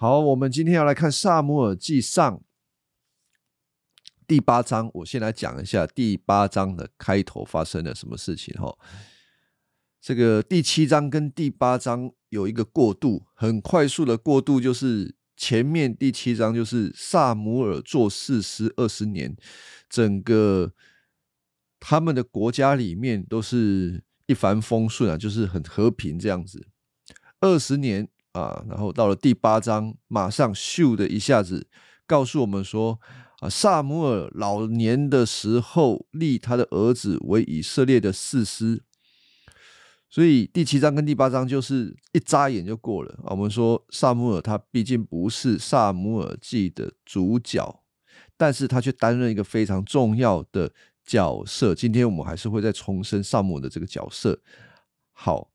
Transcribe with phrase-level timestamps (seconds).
[0.00, 2.38] 好，我们今天要来看《萨姆尔记上》
[4.26, 4.90] 第八章。
[4.94, 8.54] 我先来讲一下第八章的开头发生了什么事情。
[8.54, 8.74] 哈，
[10.00, 19.36] 这个第七章跟第八章有一个过渡，很快速的过渡，就是前面第七章就是萨姆尔做事师二十年，
[19.90, 20.72] 整个
[21.78, 26.68] 他们的国家里面都是一帆风顺啊，就是很和平这样子。
[27.40, 28.08] 二十年。
[28.32, 31.66] 啊，然后到了第八章，马上咻的一下子
[32.06, 33.00] 告诉我们说，
[33.40, 38.84] 啊，萨姆尔老年的时候立他的儿子为以色列的士师，
[40.08, 43.30] 所以第七章跟第八章就是一眨眼就过了啊。
[43.30, 47.82] 我们说萨姆尔他毕竟不是萨姆尔记的主角，
[48.36, 50.72] 但是他却担任一个非常重要的
[51.04, 51.74] 角色。
[51.74, 54.40] 今天我们还是会再重申萨姆尔的这个角色。
[55.10, 55.50] 好，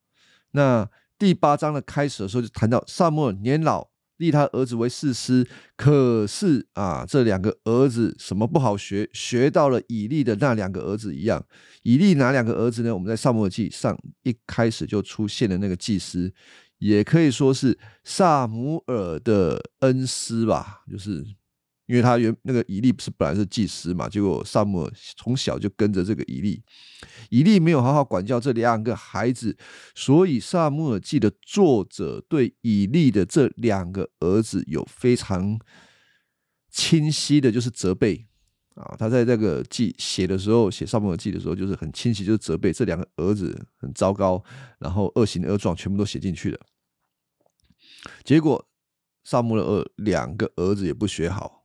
[0.52, 0.90] 那。
[1.18, 5.48] 第八章的开始的时候就谈到萨母尔年老，立他儿子为士师。
[5.78, 9.10] 可是啊，这两个儿子什么不好学？
[9.14, 11.46] 学到了以利的那两个儿子一样。
[11.84, 12.94] 以利哪两个儿子呢？
[12.94, 16.34] 我们在萨母尔记上一开始就出现了那个祭司，
[16.80, 21.26] 也可以说是萨姆尔的恩师吧，就是。
[21.88, 26.64] 因为他原那个以利不是本来是祭司嘛，结果萨姆尔从小就跟着这个以利，
[27.30, 29.56] 以利没有好好管教这两个孩子，
[29.94, 35.60] 所以萨姆尔记的作者对以利的这两个儿子有非常
[36.72, 38.26] 清晰的，就是责备
[38.74, 38.96] 啊。
[38.98, 44.44] 他在这个记写的时候，写萨姆尔记的时候，就是很清晰，就是责备这两个儿子很糟糕，
[44.80, 46.60] 然后恶行恶状全部都写进去了。
[48.24, 48.68] 结果
[49.24, 51.65] 萨姆尔二两个儿子也不学好。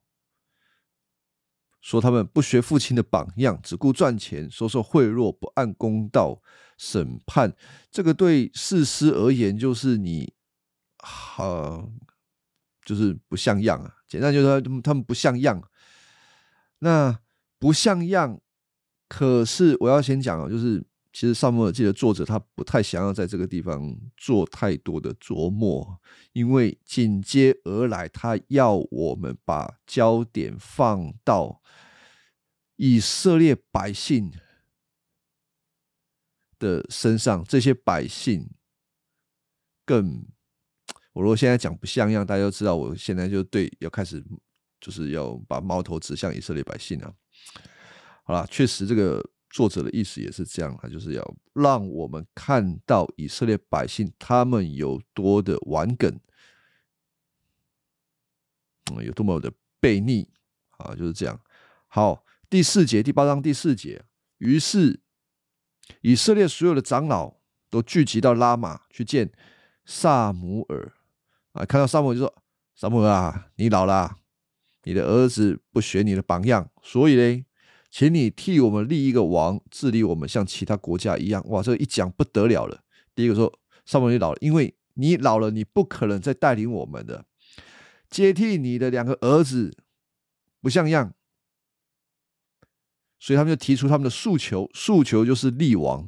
[1.80, 6.40] 说他们不学父亲的榜样，只顾赚钱，说说贿赂，不按公道
[6.76, 7.54] 审判。
[7.90, 10.32] 这个对事师而言，就是你，
[10.98, 11.88] 好，
[12.84, 13.94] 就是不像样啊。
[14.06, 15.62] 简单就是说，他们不像样。
[16.80, 17.18] 那
[17.58, 18.40] 不像样，
[19.08, 20.82] 可是我要先讲啊，就是
[21.12, 26.00] 其实《萨姆尔记》的作者他不太想要在这个地方做太多的琢磨，
[26.32, 31.60] 因为紧接而来，他要我们把焦点放到。
[32.82, 34.32] 以色列百姓
[36.58, 38.48] 的身上，这些百姓
[39.84, 40.26] 更，
[41.12, 44.24] 我如果现在讲不像样，大家都知道，我现在就对要开始，
[44.80, 47.12] 就是要把矛头指向以色列百姓啊。
[48.24, 56.18] 好了，确实这个作者的意思也是这样，他就是要让我们看到以色列百姓他们有多的顽梗，
[58.92, 60.26] 嗯，有多么的悖逆
[60.78, 61.38] 啊，就是这样。
[61.86, 62.24] 好。
[62.48, 64.04] 第四节，第八章第四节。
[64.38, 64.98] 于是，
[66.00, 67.36] 以色列所有的长老
[67.70, 69.30] 都聚集到拉玛去见
[69.84, 70.92] 萨姆尔。
[71.52, 72.42] 啊，看到萨姆就说
[72.74, 74.16] ：“萨姆尔啊，你老了，
[74.82, 77.44] 你的儿子不学你的榜样，所以呢，
[77.90, 82.82] 请你替我们立一个王，治理我们，像其他国家一样。”哇，这一讲不得了了。
[83.14, 87.26] 第一个说：“萨姆尔，你老了，因为你老了，你不可能再带领我们的，
[88.08, 89.76] 接替你的两个儿子
[90.60, 91.12] 不像样。”
[93.18, 96.06] 所以他们就提出他们的诉求，诉求就是立王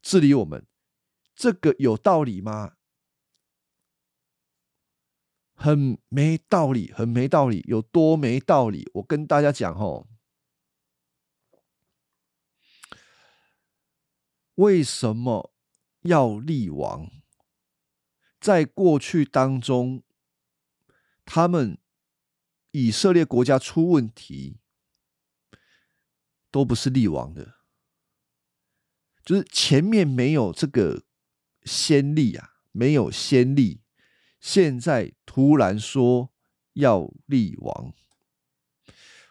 [0.00, 0.66] 治理我们，
[1.36, 2.72] 这个有道理吗？
[5.54, 8.90] 很没道理，很没道理，有多没道理？
[8.94, 10.08] 我跟大家讲哦，
[14.62, 15.52] 为什么
[16.02, 17.10] 要立王？
[18.40, 20.02] 在过去当中，
[21.24, 21.78] 他们
[22.70, 24.58] 以色列国家出问题。
[26.52, 27.54] 都不是立王的，
[29.24, 31.02] 就是前面没有这个
[31.64, 33.80] 先例啊，没有先例，
[34.38, 36.30] 现在突然说
[36.74, 37.94] 要立王，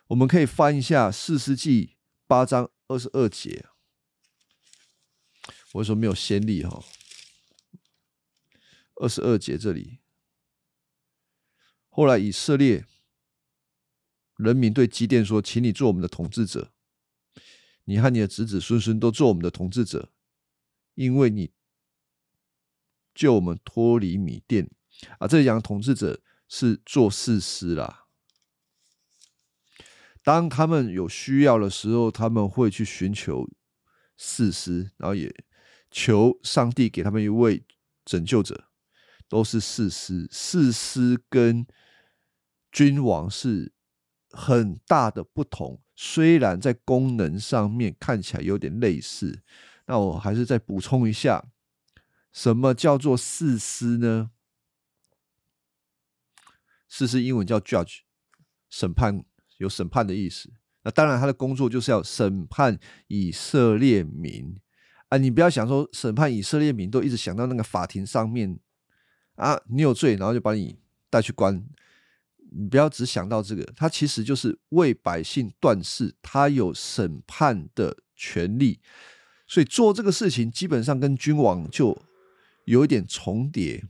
[0.07, 1.85] 我们可以翻一下《四世纪》
[2.25, 3.67] 八章二十二节。
[5.73, 6.83] 我说没有先例哈，
[8.95, 9.99] 二十二节这里，
[11.89, 12.85] 后来以色列
[14.35, 16.73] 人民对基甸说：“请你做我们的统治者。”
[17.85, 20.13] 你和你的子子孙孙都做我们的统治者，
[20.93, 21.51] 因为你
[23.13, 24.69] 救我们脱离米店
[25.17, 25.27] 啊！
[25.27, 28.05] 这里讲统治者是做事师啦。
[30.23, 33.49] 当他们有需要的时候，他们会去寻求
[34.15, 35.33] 事师，然后也
[35.91, 37.63] 求上帝给他们一位
[38.03, 38.69] 拯救者，
[39.27, 40.27] 都是事师。
[40.31, 41.67] 事师跟
[42.71, 43.73] 君王是
[44.29, 45.81] 很大的不同。
[45.95, 49.43] 虽然在功能上面看起来有点类似，
[49.85, 51.45] 那我还是再补充一下，
[52.31, 54.31] 什么叫做四师呢？
[56.87, 57.99] 士师英文叫 judge，
[58.69, 59.23] 审判
[59.57, 60.53] 有审判的意思。
[60.83, 64.59] 那当然，他的工作就是要审判以色列民
[65.11, 65.17] 啊！
[65.17, 68.57] 你不要想说审判以色列民，都一直想到那个法庭上面
[69.35, 70.79] 啊，你有罪，然后就把你
[71.09, 71.61] 带去关。
[72.53, 78.79] 你不要只想到这个，他其实就是为百姓断事，他有审判的权利，
[79.47, 82.01] 所以做这个事情基本上跟君王就
[82.63, 83.83] 有一点重叠。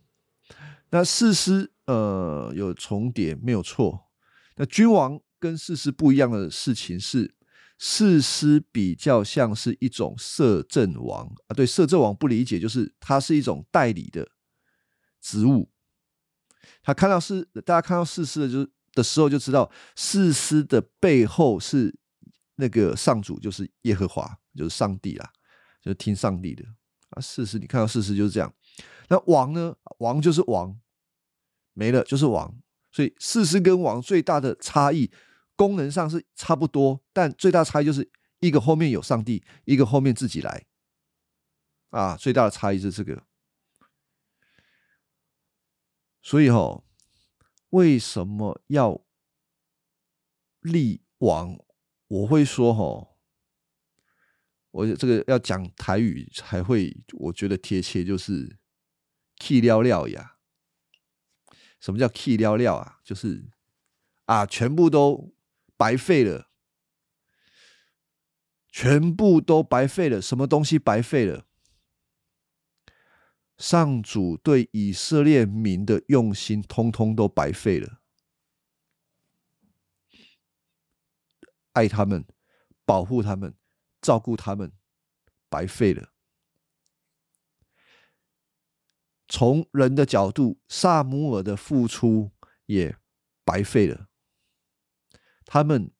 [0.89, 4.07] 那事师呃有重叠没有错，
[4.56, 7.35] 那君王跟事师不一样的事情是，
[7.83, 14.30] 事师比较像是一种摄政王啊，对摄政王不理解，就是它是一种代理的
[15.19, 15.72] 职务。
[16.83, 21.98] 他看到是，大家看到事师的就是的时候就知道，事师的背后是
[22.57, 25.31] 那个上主，就是耶和华，就是上帝啦，
[25.81, 26.63] 就听上帝的
[27.10, 27.19] 啊。
[27.19, 28.54] 事师，你看到事师就是这样。
[29.07, 29.75] 那王呢？
[29.98, 30.80] 王就是王，
[31.74, 32.62] 没了就是王。
[32.92, 35.10] 所以事师跟王最大的差异，
[35.61, 38.09] 功能上是差不多，但最大差异就是
[38.39, 40.65] 一个后面有上帝，一个后面自己来。
[41.91, 43.27] 啊，最大的差异是这个。
[46.23, 46.83] 所以哈，
[47.69, 49.05] 为什么要
[50.61, 51.55] 立王？
[52.07, 53.15] 我会说哈，
[54.71, 58.57] 我这个要讲台语才会，我觉得贴切，就是
[59.37, 60.37] “key 料料呀”。
[61.79, 62.97] 什么叫 “key 料料”啊？
[63.03, 63.51] 就是
[64.25, 65.35] 啊，全部都
[65.81, 66.48] 白费了，
[68.68, 71.48] 全部都白费了，什么东西白费了？
[73.57, 78.00] 上主对以色列民的用心，通通都白费了。
[81.72, 82.28] 爱他们，
[82.86, 83.56] 保护他们，
[84.00, 84.72] 照顾他们，
[85.50, 86.13] 白费了。
[89.28, 92.30] 从人的角度，萨姆尔的付出
[92.68, 92.95] 也
[93.44, 94.10] 白费了。
[95.53, 95.92] 他们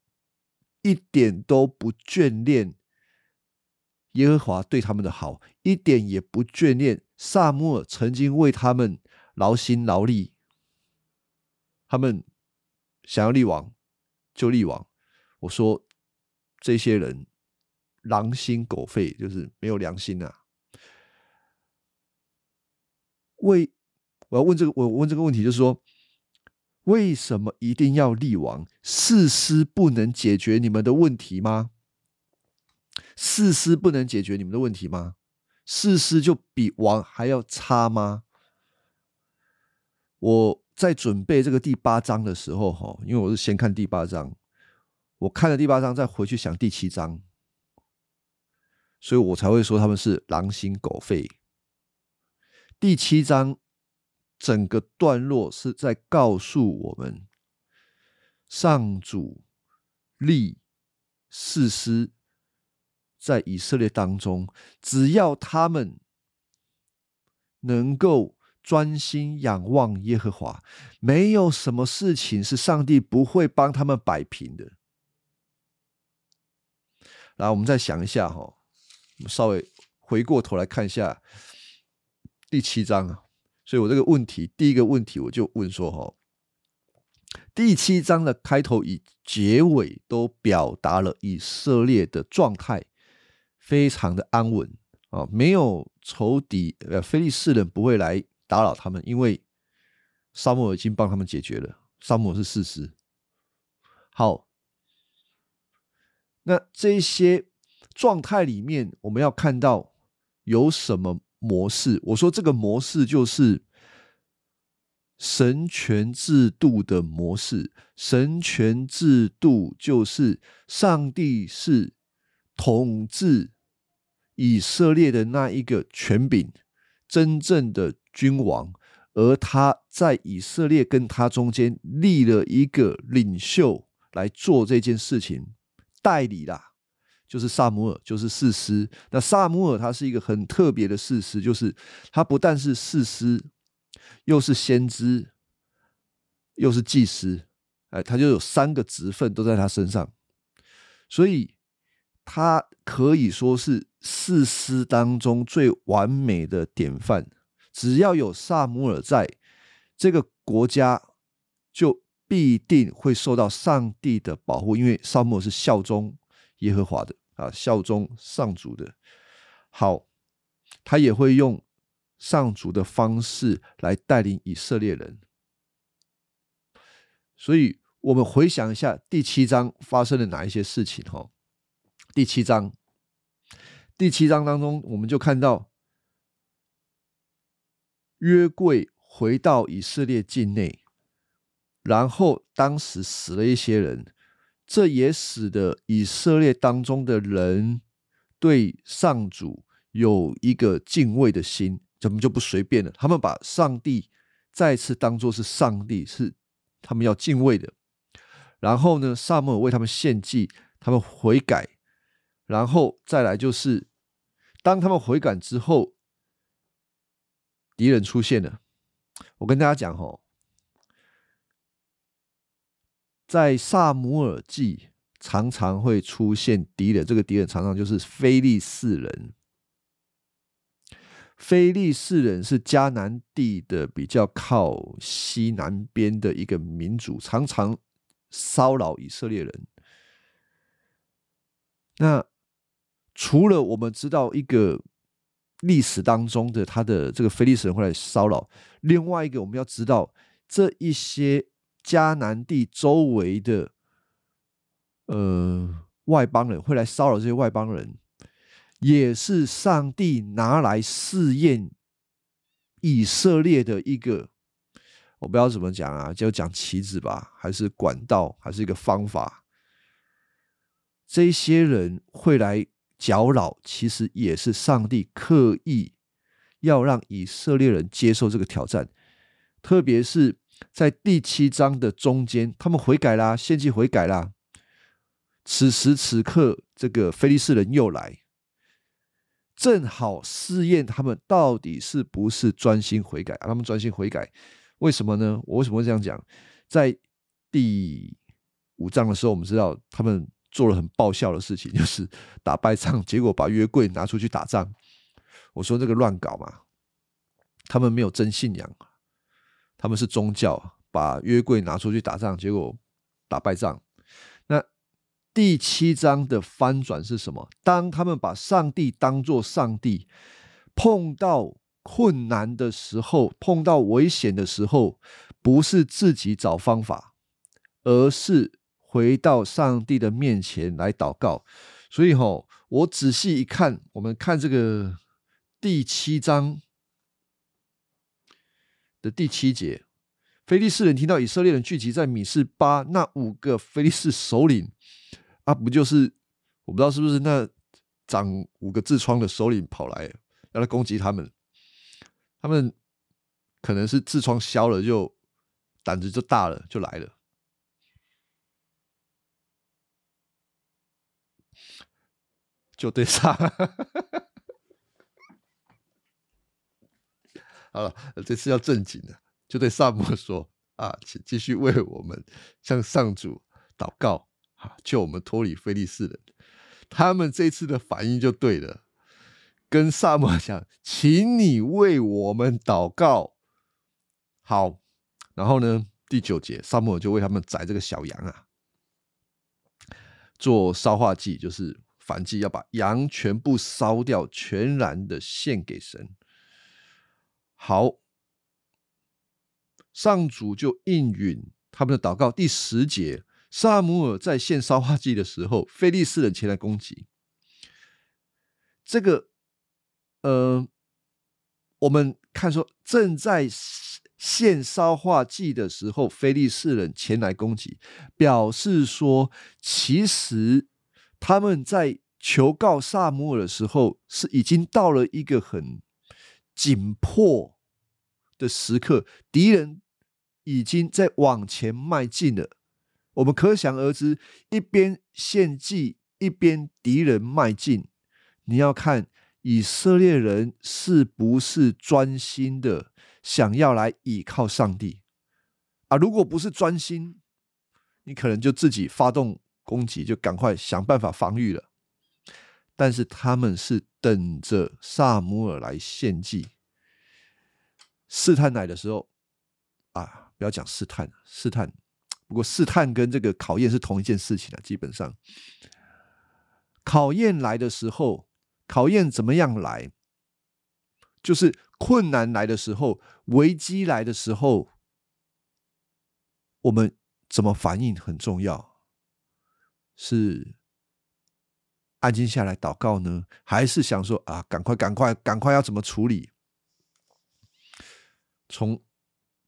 [0.82, 2.76] 一点都不眷恋
[4.14, 7.04] 耶和华对他们的好，一点也不眷恋。
[7.18, 9.02] 萨穆尔曾经为他们
[9.34, 10.32] 劳心劳力，
[11.90, 12.24] 他们
[13.04, 13.76] 想要立王
[14.34, 14.88] 就立王。
[15.40, 15.86] 我说
[16.62, 17.28] 这些人
[18.04, 20.34] 狼心狗肺，就是没有良心呐。
[23.40, 23.70] 为
[24.30, 25.84] 我要问这个，我问这个问题，就是说，
[26.86, 28.68] 为什么一定要立王？
[28.82, 31.72] 事师不能解决你们的问题吗？
[33.16, 35.16] 事师不能解决你们的问题吗？
[35.66, 38.24] 事师就比王还要差吗？
[40.20, 44.36] 我在准备这个第八章的时候，哈，因为我是先看第八章，
[45.20, 47.22] 我看了第八章，再回去想第七章，
[49.00, 51.30] 所以我才会说他们是狼心狗肺。
[52.80, 53.58] 第七章
[54.42, 57.28] 整个段落是在告诉我们，
[58.48, 59.44] 上主
[60.18, 60.58] 立
[61.30, 62.12] 事师。
[63.20, 64.52] 在以色列当中，
[64.82, 66.00] 只要他们
[67.60, 70.64] 能够专心仰望耶和华，
[71.00, 74.74] 没有什么事情是上帝不会帮他们摆平的。
[77.36, 78.58] 来我们再想一下哈，我
[79.20, 81.22] 们稍微回过头来看一下
[82.50, 83.31] 第七章啊。
[83.72, 86.14] 所以我这个问题，第一个问题我就问说哈，
[87.56, 92.84] 第七章的开头与结尾都表达了以色列的状态。
[93.58, 94.78] 非常的安稳
[95.12, 99.42] 啊，没有仇敌，呃，非利士人不会来打扰他们，因为
[100.34, 101.78] 沙漠已经帮他们解决了。
[102.02, 102.92] 沙漠是事实。
[104.10, 104.50] 好，
[106.44, 107.46] 那这些
[107.94, 109.94] 状态里面，我们要看到
[110.44, 112.00] 有什么模式？
[112.04, 113.64] 我说这个模式就是
[115.18, 117.74] 神权制度的模式。
[117.98, 121.94] 神权制度就是上帝是
[122.56, 123.52] 统治。
[124.36, 126.52] 以色列的那一个权柄，
[127.08, 128.74] 真正的君王，
[129.14, 135.54] 而他在以色列跟他中间立了一个领袖来做这件事情，
[136.02, 136.71] 代理啦，
[137.32, 138.90] 就是萨姆尔，就是士师。
[139.12, 141.74] 那萨姆尔他是一个很特别的士师，就是
[142.12, 143.42] 他不但是士师，
[144.26, 145.32] 又是先知，
[146.56, 147.48] 又是祭司，
[147.92, 150.12] 哎，他就有三个职分都在他身上，
[151.08, 151.56] 所以
[152.26, 153.88] 他可以说是。
[154.04, 157.30] 四师当中最完美的典范，
[157.72, 159.30] 只要有萨姆尔在，
[159.96, 161.00] 这个国家
[161.72, 166.18] 就必定会受到上帝的保护，因为萨姆尔是效忠
[166.62, 168.96] 耶和华的啊，效忠上主的。
[169.70, 170.08] 好，
[170.84, 171.64] 他也会用
[172.18, 175.20] 上主的方式来带领以色列人。
[177.36, 181.32] 所以我们回想一下第七章发生了哪一些事情哈。
[182.14, 182.74] 第七章，
[183.98, 185.72] 第七章当中，我们就看到
[188.20, 190.84] 约柜回到以色列境内，
[191.84, 194.14] 然后当时死了一些人，
[194.74, 197.82] 这也使得以色列当中的人
[198.40, 202.90] 对上主有一个敬畏的心，怎么就不随便了？
[202.92, 204.10] 他们把上帝
[204.54, 206.36] 再次当作是上帝，是
[206.82, 207.74] 他们要敬畏的。
[208.62, 210.50] 然后呢，萨母尔为他们献祭，
[210.80, 211.68] 他们悔改。
[212.46, 213.90] 然后再来就是，
[214.64, 215.96] 当他们悔改之后，
[217.76, 218.62] 敌人出现了。
[219.40, 220.21] 我跟大家讲哦，
[223.32, 224.90] 在萨姆尔记
[225.22, 229.32] 常常会出现敌人，这个敌人常常就是非利士人。
[231.38, 237.78] 非利士人是迦南地的比较靠西南边的一个民族，常常
[238.30, 239.68] 骚扰以色列人。
[242.00, 242.26] 那
[243.16, 244.84] 除了我们知道一个
[245.62, 248.50] 历史当中的他的这个非利士人会来骚扰，
[248.82, 250.14] 另外一个我们要知道
[250.50, 251.46] 这一些
[251.84, 253.72] 迦南地周围的
[255.08, 257.98] 呃外邦人会来骚扰这些外邦人，
[258.80, 261.72] 也是上帝拿来试验
[262.82, 264.30] 以色列的一个，
[265.20, 269.44] 我不知道怎么讲啊，就讲棋子吧，还是管道，还是一个方法？
[271.08, 272.68] 这些人会来。
[273.02, 275.94] 搅扰其实也是上帝刻意
[276.60, 278.90] 要让以色列人接受这个挑战，
[279.64, 280.38] 特别是
[280.74, 284.32] 在第七章的中间，他们悔改啦，献祭悔改啦。
[285.46, 288.20] 此时此刻，这个菲利士人又来，
[289.56, 293.38] 正好试验他们到底是不是专心悔改。
[293.42, 294.32] 他们专心悔改，
[294.80, 295.40] 为什么呢？
[295.44, 296.24] 我为什么会这样讲？
[296.68, 296.98] 在
[297.52, 298.18] 第
[298.78, 300.28] 五章的时候，我们知道他们。
[300.54, 302.06] 做了很爆笑的事情， 就是
[302.44, 304.70] 打败仗，结果把约柜拿出去打仗。
[305.54, 306.64] 我说这个乱搞嘛，
[307.68, 308.76] 他们没有真信仰，
[309.82, 312.78] 他们是宗教，把约柜拿出去打仗，结果
[313.28, 313.82] 打败仗。
[314.48, 314.64] 那
[315.34, 317.50] 第七章的翻转是什么？
[317.64, 320.08] 当他们把上帝当作上帝，
[320.76, 325.00] 碰到困难的时候，碰到危险的时候，
[325.42, 327.14] 不是自己找方法，
[327.84, 328.54] 而是。
[328.94, 331.46] 回到上帝的面前来祷告，
[331.90, 334.98] 所以哈，我仔细一看，我们看这个
[335.62, 336.60] 第七章
[339.02, 339.84] 的第七节，
[340.46, 344.72] 菲利士人听到以色列人聚集在米士巴，那五个菲利士首领
[345.46, 346.14] 啊，不就是
[346.66, 347.48] 我不知道是不是那
[348.08, 350.12] 长五个痔疮的首领跑来
[350.54, 351.32] 要来攻击他们，
[352.42, 352.74] 他们
[353.62, 355.16] 可能是痔疮消了，就
[355.84, 357.18] 胆子就大了，就来了。
[362.78, 363.38] 就对上，
[367.72, 372.24] 好了，这次要正经的，就对萨摩 说啊，请继续为我们
[372.62, 373.42] 向上主
[373.78, 376.20] 祷告啊，救我们脱离菲利士人。
[376.90, 378.84] 他们这次的反应就对了，
[379.70, 383.36] 跟萨摩 讲，请你为我们祷告。
[384.42, 384.82] 好，
[385.36, 388.48] 然后呢，第九节，萨摩就为他们宰这个小羊啊，
[390.38, 391.82] 做烧化祭，就是。
[392.04, 396.10] 反击要把羊全部烧掉，全然的献给神。
[397.64, 398.00] 好，
[399.94, 402.32] 上主就应允他们的祷告。
[402.32, 407.06] 第十节，萨姆尔在献烧化祭的时候，菲利斯人前来攻击。
[408.84, 409.28] 这个，
[410.24, 410.68] 呃，
[411.78, 413.48] 我们看说正在
[414.18, 417.78] 献烧化祭的时候，菲利士人前来攻击，
[418.18, 420.68] 表示说其实。
[421.20, 425.80] 他们在求告萨姆尔的时候，是已经到了一个很
[426.62, 427.58] 紧迫
[428.38, 429.82] 的时刻，敌人
[430.44, 432.52] 已经在往前迈进了。
[433.16, 434.20] 我们可想而知，
[434.52, 437.88] 一边献祭，一边敌人迈进。
[438.44, 439.08] 你要看
[439.42, 442.92] 以色列人是不是专心的
[443.24, 445.02] 想要来倚靠上帝
[445.88, 445.98] 啊？
[445.98, 447.20] 如果不是专心，
[448.04, 449.40] 你可能就自己发动。
[449.64, 451.71] 攻击就赶快想办法防御了，
[452.82, 456.50] 但是他们是等着萨姆尔来献祭。
[458.08, 459.08] 试探来的时候
[459.92, 461.72] 啊，不要讲试探，试探。
[462.26, 464.60] 不过试探跟这个考验是同一件事情啊。
[464.64, 465.16] 基本上，
[466.84, 468.28] 考验来的时候，
[468.66, 469.92] 考验怎么样来，
[471.22, 474.70] 就是困难来的时候，危机来的时候，
[476.62, 476.98] 我们。
[477.30, 478.82] 怎么反应很重要，
[479.96, 480.56] 是
[482.02, 486.30] 安静下来祷告呢，还是想说啊，赶快赶快赶快要怎么处理？
[488.50, 488.84] 从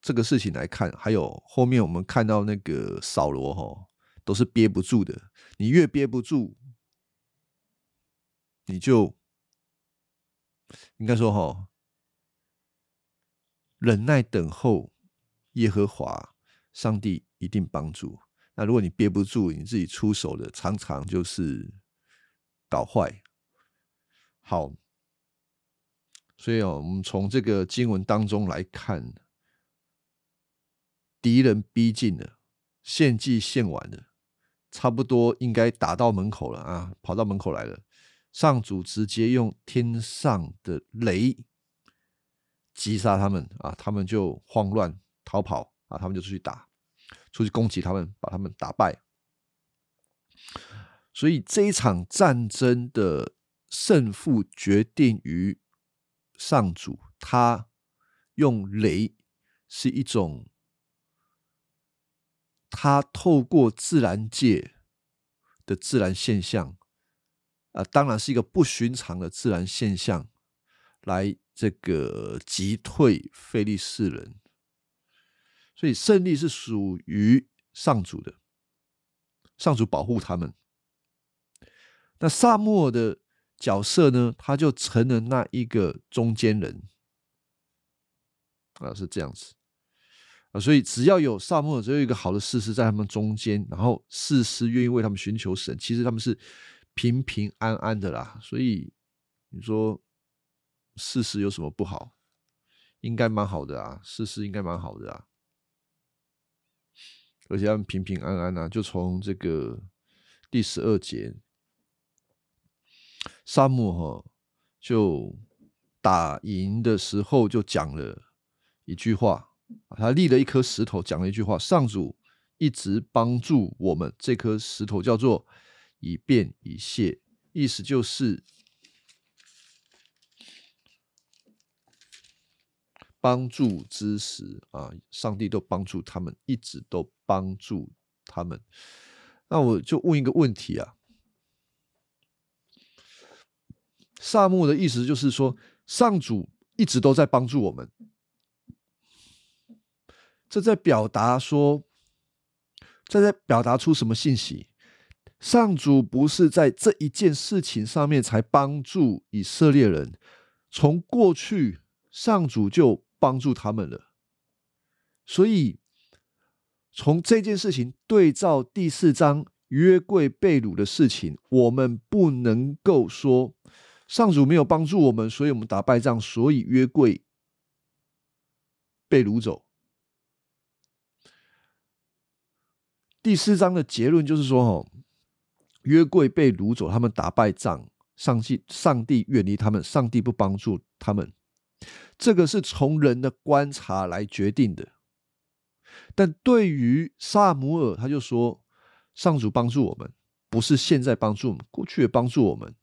[0.01, 3.89] 这个事情来看，还有后面我们看到那个扫罗哈，
[4.24, 5.31] 都是憋不住的。
[5.57, 6.55] 你越憋不住，
[8.65, 9.17] 你就
[10.98, 11.67] 应该说哈，
[13.79, 14.93] 忍耐等候
[15.53, 16.36] 耶和华
[16.72, 18.19] 上帝一定帮助。
[18.55, 21.74] 那如果你憋不住，你自己出手的，常常就是
[22.74, 23.22] 搞坏。
[24.42, 24.74] 好。
[26.44, 29.13] 所以哦，我们从这个经文当中来看，
[31.22, 32.39] 敌人逼近了，
[32.82, 34.08] 献祭献完了，
[34.70, 37.80] 差不多应该打到门口了啊，跑到门口来了。
[38.34, 41.38] 上主直接用天上的雷
[42.74, 46.68] 击杀他们啊，他们就慌乱逃跑啊，他们就出去打，
[47.32, 49.01] 出去攻击他们，把他们打败。
[51.13, 53.36] 所以这一场战争的
[53.70, 55.60] 胜负决定于。
[56.36, 57.70] 上主他
[58.34, 59.15] 用雷
[59.70, 60.50] 是一种，
[62.70, 64.74] 他透过自然界
[65.65, 66.75] 的自然现象，
[67.74, 70.27] 啊，当然是一个不寻常的自然现象，
[71.01, 74.41] 来这个击退菲利士人，
[75.75, 78.39] 所以胜利是属于上主的，
[79.58, 80.53] 上主保护他们。
[82.24, 83.20] 那萨摩的。
[83.56, 86.84] 角色呢，他就成了那一个中间人
[88.74, 89.53] 啊，是这样子
[90.51, 96.38] 啊，所以只要有萨摩尔，只有一个好的事实在他们中间，然后事实愿意为他们寻求神，其实他们是
[96.94, 98.38] 平平安安的啦。
[98.42, 98.92] 所以
[99.48, 100.01] 你说
[100.98, 102.18] 事实有什么不好？
[103.00, 105.25] 应该蛮好的啊，事实应该蛮好的啊，
[107.48, 109.82] 而且他们平平安安啊，就从这个
[110.51, 111.33] 第十二节。
[113.46, 114.25] 沙漠哈
[114.79, 115.36] 就
[116.01, 118.22] 打赢的时候就讲了
[118.86, 119.50] 一句话，
[119.90, 122.18] 他立了一颗石头，讲了一句话：上主
[122.58, 125.46] 一直帮助我们，这颗石头叫做
[126.00, 128.44] 以便以谢，意思就是
[133.20, 137.92] 帮助之时啊，上帝都帮助他们，一直都帮助
[138.25, 138.62] 他们。
[139.48, 140.96] 那我就问一个问题啊。
[144.25, 147.92] 萨木的意思就是说，上主一直都在帮助我们。
[150.48, 151.83] 这在表达说，
[153.05, 154.70] 这在表达出什么信息？
[155.42, 160.18] 上主不是在这一件事情上面才帮助以色列人，
[160.72, 164.14] 从过去上主就帮助他们了。
[165.25, 165.79] 所以，
[166.94, 173.53] 从这件事情对照第四章约柜被掳的事情，我们不能够说。
[174.07, 177.24] 上主没有帮助我们，所以我们打败仗，所以约柜
[179.07, 179.66] 被掳走。
[183.22, 184.87] 第四章的结论就是说，哦，
[185.83, 191.31] 约柜被掳走，他们打败仗，上帝上帝远离他们，上帝不帮助他们，
[192.18, 194.89] 这个是从人的观察来决定的。
[196.13, 198.61] 但对于萨姆尔，他就说，
[199.13, 200.11] 上主帮助我们，
[200.50, 202.75] 不是现在帮助我们，过去也帮助我们。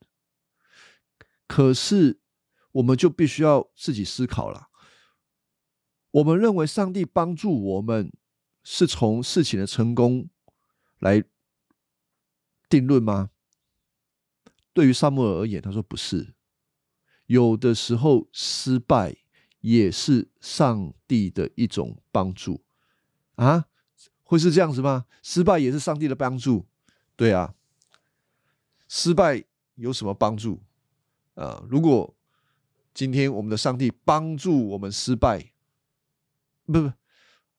[1.50, 2.20] 可是，
[2.70, 4.68] 我们就必须要自己思考了。
[6.12, 8.12] 我们认为上帝帮助我们
[8.62, 10.30] 是从事情的成功
[11.00, 11.24] 来
[12.68, 13.30] 定论吗？
[14.72, 16.34] 对于萨母尔而言，他说不是。
[17.26, 19.16] 有的时候失败
[19.58, 22.62] 也是上帝的一种帮助
[23.34, 23.66] 啊？
[24.22, 25.06] 会是这样子吗？
[25.20, 26.68] 失败也是上帝的帮助？
[27.16, 27.56] 对啊，
[28.86, 30.62] 失败有什么帮助？
[31.40, 31.64] 啊！
[31.70, 32.14] 如果
[32.92, 35.52] 今天我们的上帝帮助我们失败，
[36.66, 36.92] 不不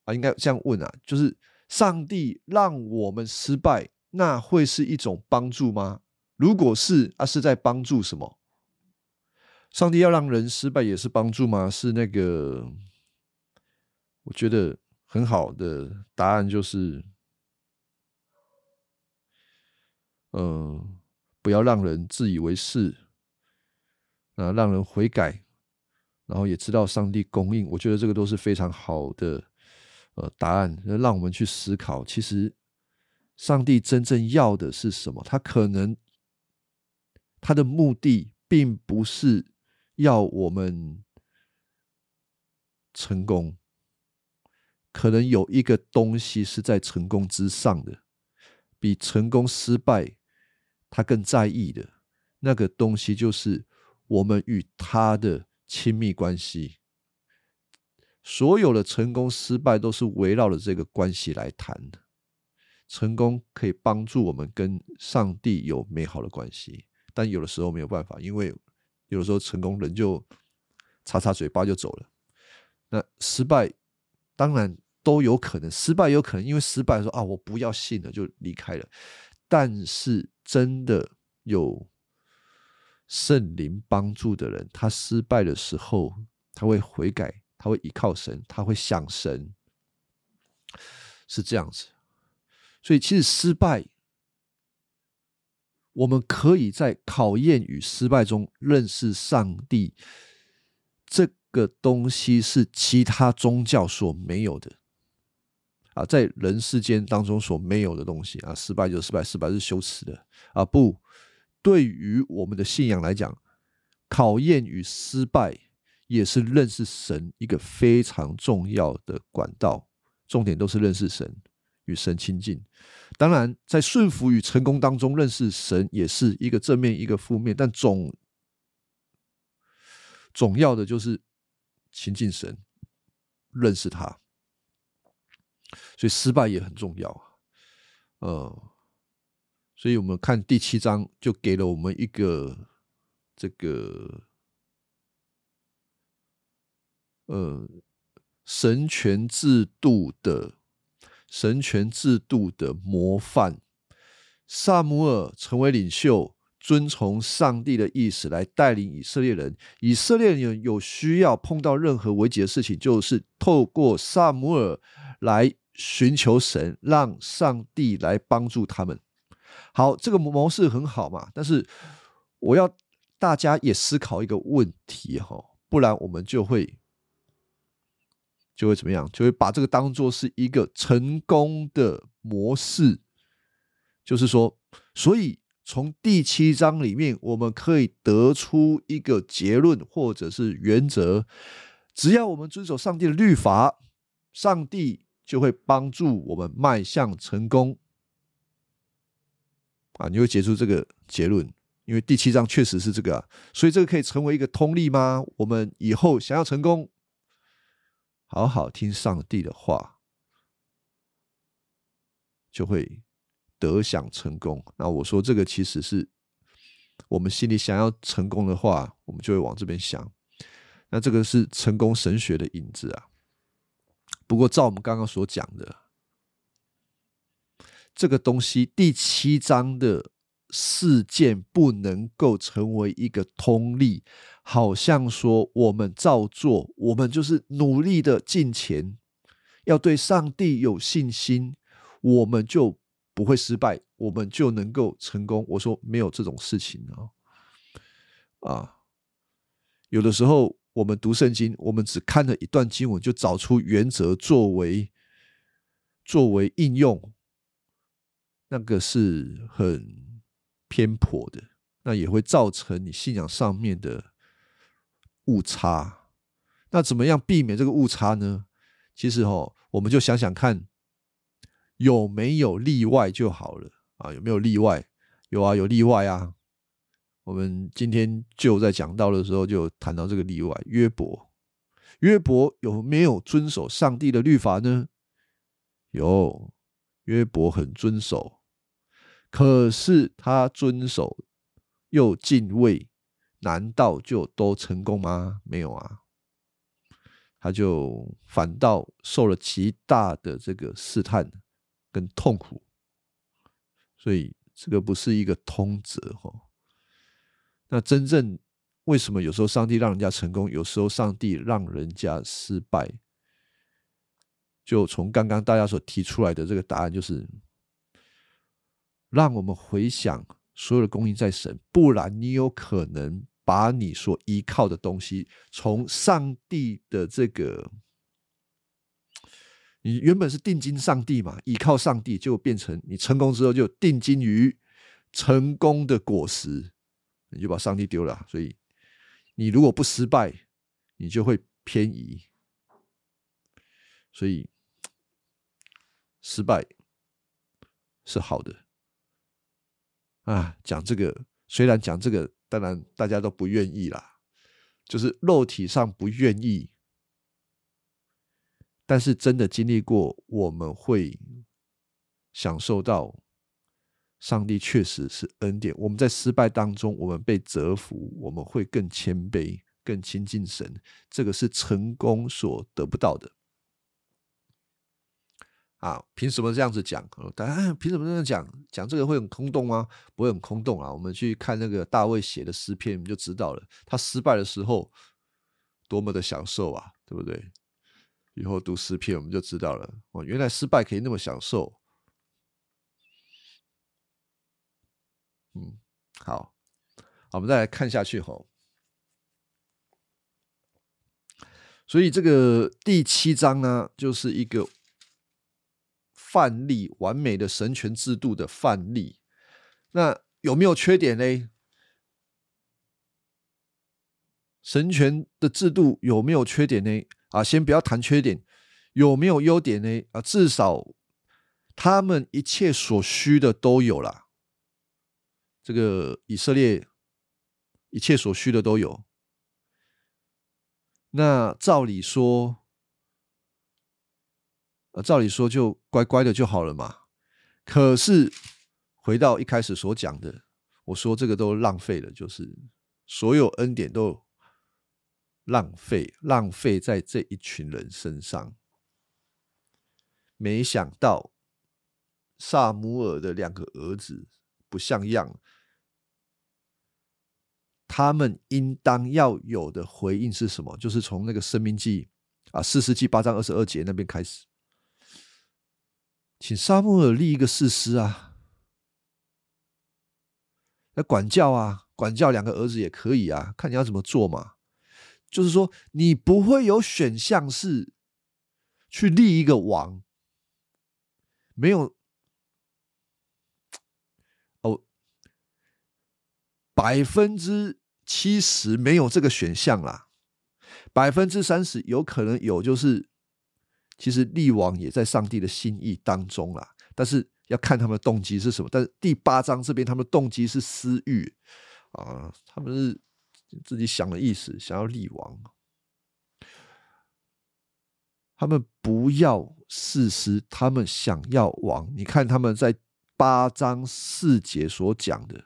[0.04, 1.36] 啊，应该这样问啊，就是
[1.68, 6.00] 上帝让我们失败，那会是一种帮助吗？
[6.36, 8.38] 如果是啊，是在帮助什么？
[9.70, 11.68] 上帝要让人失败也是帮助吗？
[11.68, 12.70] 是那个？
[14.24, 17.04] 我觉得很好的答案就是，
[20.30, 21.00] 嗯，
[21.42, 23.01] 不要让人自以为是。
[24.36, 25.44] 啊，让人悔改，
[26.26, 29.42] 然后也知道上帝供应，我觉得这个都是非常好的
[30.14, 32.54] 呃答案，让我们去思考，其实
[33.36, 35.22] 上帝真正要的是什么？
[35.24, 35.96] 他可能
[37.40, 39.44] 他的目的并不是
[39.96, 41.02] 要我们
[42.94, 43.56] 成功，
[44.92, 48.02] 可能有一个东西是在成功之上的，
[48.78, 50.16] 比成功失败
[50.88, 51.88] 他更在意的
[52.40, 53.64] 那个东西，就是
[54.12, 56.78] 我们与他的亲密关系。
[58.22, 61.98] 所有的成功失败都是围绕着这个关系来谈的。
[62.86, 68.54] 成功可以帮助我们跟上帝有美好的关系，但有的时候没有办法，因为
[69.08, 70.22] 有的时候成功人就
[71.06, 72.10] 擦擦嘴巴就走了。
[72.90, 73.72] 那失败
[74.36, 78.86] 当然都有可能，失败有可能因为失败说啊，我不要信了就离开了。
[79.48, 81.12] 但是真的
[81.44, 81.88] 有
[83.06, 86.14] 圣灵帮助的人，他失败的时候
[86.54, 87.40] 他会悔改。
[87.64, 89.54] 他会依靠神，他会想神，
[91.28, 91.86] 是这样子。
[92.82, 93.86] 所以，其实失败，
[95.92, 99.94] 我们可以在考验与失败中认识上帝。
[101.06, 104.78] 这个东西是其他宗教所没有的
[105.94, 108.52] 啊，在人世间当中所没有的东西啊。
[108.52, 110.64] 失败就失败，失败是羞耻的啊。
[110.64, 111.00] 不，
[111.62, 113.40] 对于我们的信仰来讲，
[114.08, 115.58] 考验与失败。
[116.08, 119.88] 也是认识神一个非常重要的管道，
[120.28, 121.34] 重点都是认识神
[121.86, 122.62] 与神亲近。
[123.16, 128.14] 当然，在顺服与成功当中，认识神也是一个正面一个负面，但总
[130.34, 131.18] 总要的就是
[131.90, 132.58] 亲近神，
[133.50, 134.20] 认识他。
[135.96, 137.38] 所以失败也很重要
[138.18, 138.71] 呃，
[139.82, 142.56] 所以我们看第七章就给了我们一个
[143.34, 144.22] 这个。
[147.26, 147.68] 呃，
[148.44, 150.54] 神权制度的
[151.28, 153.60] 神权制度的模范，
[154.46, 159.56] 萨姆尔成为领袖，遵从上帝的意思来带领以色列人。
[159.80, 164.78] 以色列人有需要碰到任何危急的事情，就是透过萨姆尔
[165.18, 169.00] 来寻求神，让上帝来帮助他们。
[169.72, 171.30] 好，这个模式很好嘛？
[171.34, 171.66] 但是
[172.38, 172.72] 我要
[173.18, 176.78] 大家也思考一个问题哈，不然我们就会。
[178.54, 179.08] 就会怎么样？
[179.10, 183.00] 就会把这个当做是一个成功的模式，
[184.04, 184.56] 就是说，
[184.94, 191.26] 所以从第七章里面，我们可以得出一个结论或者是原则：
[191.94, 193.78] 只要我们遵守上帝的律法，
[194.34, 197.78] 上帝就会帮助我们迈向成功。
[199.94, 201.46] 啊，你会结出这个结论，
[201.84, 205.22] 因为第七章确实是这个，所以这个可以成为一个通例吗？
[205.36, 206.90] 我们以后想要成功。
[208.26, 209.98] 好好听上帝的话，
[212.50, 213.02] 就会
[213.58, 214.64] 得享成功。
[214.78, 216.08] 那我说这个其实是
[217.08, 220.10] 我们心里想要成功的话，我们就会往这边想。
[220.88, 223.08] 那这个是成功神学的影子啊。
[224.26, 225.81] 不过照我们刚刚所讲的，
[227.94, 230.10] 这个东西第七章的。
[230.54, 234.04] 事件不能够成为一个通例，
[234.42, 238.98] 好像说我们照做，我们就是努力的进钱，
[239.64, 241.56] 要对上帝有信心，
[242.02, 242.78] 我们就
[243.14, 245.42] 不会失败，我们就能够成功。
[245.48, 248.52] 我说没有这种事情啊！
[248.52, 248.74] 啊，
[249.88, 254.90] 有的时候我们读圣经，我们只看了一段经文，就找出原则作为
[256.04, 257.14] 作为应用，
[258.52, 260.12] 那个是很。
[260.72, 261.50] 偏颇的，
[261.82, 264.02] 那也会造成你信仰上面的
[265.26, 266.08] 误差。
[266.70, 268.46] 那怎么样避免这个误差呢？
[268.94, 270.66] 其实哦，我们就想想看，
[271.76, 274.14] 有没有例外就好了啊？
[274.14, 274.88] 有没有例外？
[275.28, 276.32] 有啊，有例外啊。
[277.24, 281.30] 我们今天就在讲到的时候就谈到这个例外，约伯。
[281.98, 284.88] 约伯有没有遵守上帝的律法呢？
[285.90, 286.54] 有，
[287.04, 288.38] 约伯很遵守。
[289.32, 291.16] 可是他遵守
[291.88, 292.86] 又敬畏，
[293.38, 295.40] 难道就都成功吗？
[295.42, 296.00] 没有啊，
[297.40, 301.32] 他就反倒受了极大的这个试探
[301.90, 302.62] 跟痛苦，
[303.96, 306.30] 所以这个不是一个通则哈。
[307.68, 308.38] 那真正
[308.84, 312.92] 为什么有时候上帝让人家成功，有时候上帝让人家失败？
[314.62, 317.26] 就从刚刚大家所提出来的这个答案就是。
[319.12, 327.70] 让我们回想所有的供应在神，不然你有可能把你所依靠的东西从上帝的这个，
[329.82, 334.56] 你原本是定金上帝嘛，依靠上帝，就变成你成功之后就定金于
[335.12, 336.72] 成功的果实，
[337.28, 338.24] 你就把上帝丢了。
[338.30, 338.56] 所以
[339.34, 340.46] 你如果不失败，
[340.96, 342.22] 你就会偏移。
[344.10, 344.48] 所以
[346.22, 346.64] 失败
[348.06, 348.61] 是好的
[350.22, 350.56] 啊。
[350.62, 354.18] 讲这个，虽然讲这个，当然大家都不愿意啦，
[354.84, 356.70] 就是肉体上不愿意，
[358.86, 361.18] 但是真的经历过，我们会
[362.32, 363.18] 享受到
[364.20, 365.74] 上帝确实是恩典。
[365.76, 369.60] 我们在失败当中，我们被折服，我们会更谦卑。
[369.84, 370.80] 更亲近神，
[371.10, 373.28] 这个是成功所得不到的
[375.82, 376.00] 啊！
[376.14, 377.04] 凭什么这样子讲？
[377.34, 378.64] 大家凭什么这样讲？
[378.70, 379.88] 讲这个会很空洞吗？
[380.14, 380.92] 不会很空洞啊！
[380.92, 383.62] 我们去看那个大卫写的诗篇，你就知道了。
[383.84, 384.92] 他失败的时候
[385.88, 387.50] 多么的享受啊，对不对？
[388.34, 389.92] 以后读诗篇，我们就知道了。
[390.12, 391.74] 哦，原来失败可以那么享受。
[395.54, 395.80] 嗯，
[396.20, 396.54] 好，
[396.96, 398.48] 好，我们再来看下去吼。
[401.88, 404.66] 所以这个第七章呢，就是一个
[406.32, 409.18] 范例，完美的神权制度的范例。
[409.90, 411.50] 那有没有缺点呢？
[414.62, 417.06] 神权的制度有没有缺点呢？
[417.32, 418.42] 啊，先不要谈缺点，
[418.94, 420.06] 有没有优点呢？
[420.12, 420.94] 啊，至少
[421.76, 424.28] 他们一切所需的都有了。
[425.62, 426.88] 这个以色列
[427.90, 429.04] 一切所需的都有。
[431.10, 432.61] 那照理说，
[434.92, 436.96] 呃，照理说就乖乖的就好了嘛。
[437.64, 438.32] 可是
[438.94, 440.44] 回到一开始所讲的，
[440.86, 442.56] 我说这个都浪费了，就是
[443.06, 444.24] 所有恩典都
[445.44, 448.54] 浪费，浪费在这一群人身上。
[450.36, 451.32] 没想到
[452.38, 454.26] 萨姆尔的两个儿子
[454.68, 455.38] 不像样。
[457.86, 460.76] 他们应当要有的回应是什么？
[460.78, 462.08] 就是从那个生命记
[462.50, 464.46] 啊，四世纪八章二十二节那边开始，
[466.42, 468.34] 请沙漠尔立一个誓师啊，
[470.94, 474.54] 来管教啊，管教两个儿子也可以啊，看你要怎么做嘛。
[475.30, 477.92] 就是说，你不会有选项是
[478.90, 480.02] 去立一个王，
[481.54, 481.94] 没有
[484.62, 484.82] 哦，
[486.74, 487.78] 百分之。
[488.04, 490.08] 七十没有这个选项啦，
[490.92, 493.08] 百分之三十有可能有，就是
[494.02, 498.68] 其实立王也在上帝的心意当中啦，但是要看他们的动机是什么。
[498.68, 501.32] 但是第八章这边他们的动机是私欲
[501.92, 503.00] 啊，他们是
[503.64, 505.38] 自己想的意思，想要立王，
[508.36, 511.88] 他们不要事实，他们想要王。
[511.94, 512.74] 你看他们在
[513.16, 515.44] 八章四节所讲的，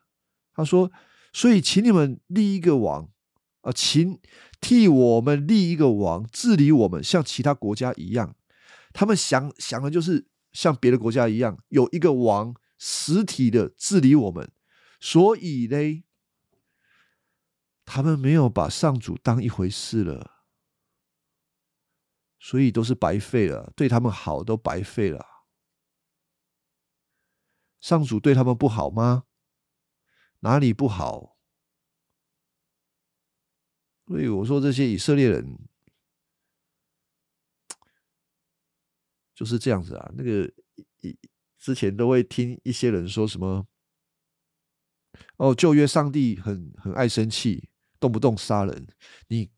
[0.55, 0.91] 他说。
[1.33, 3.11] 所以，请你们立一个王
[3.61, 4.19] 啊，请
[4.59, 8.35] 替我们立一个王，治理我们，像其他国家一样。
[8.97, 14.51] 他们想想的就是像别的国家一样，有一个王实体的治理我们。
[14.99, 16.03] 所以呢，
[17.85, 20.47] 他们没有把上主当一回事了，
[22.39, 23.71] 所以都是白费了。
[23.77, 25.27] 对他们好都白费了。
[27.79, 29.25] 上主对他们不好吗？
[30.41, 31.37] 哪里不好？
[34.07, 35.69] 所以我说这些以色列人
[39.37, 40.11] 就是这样子啊。
[40.17, 40.51] 那个
[41.03, 41.17] 以
[41.57, 43.65] 之前都会听一些人说什么
[45.37, 47.69] 哦，旧约上帝很很爱生气，
[48.01, 48.89] 动不动杀人。
[49.29, 49.49] 你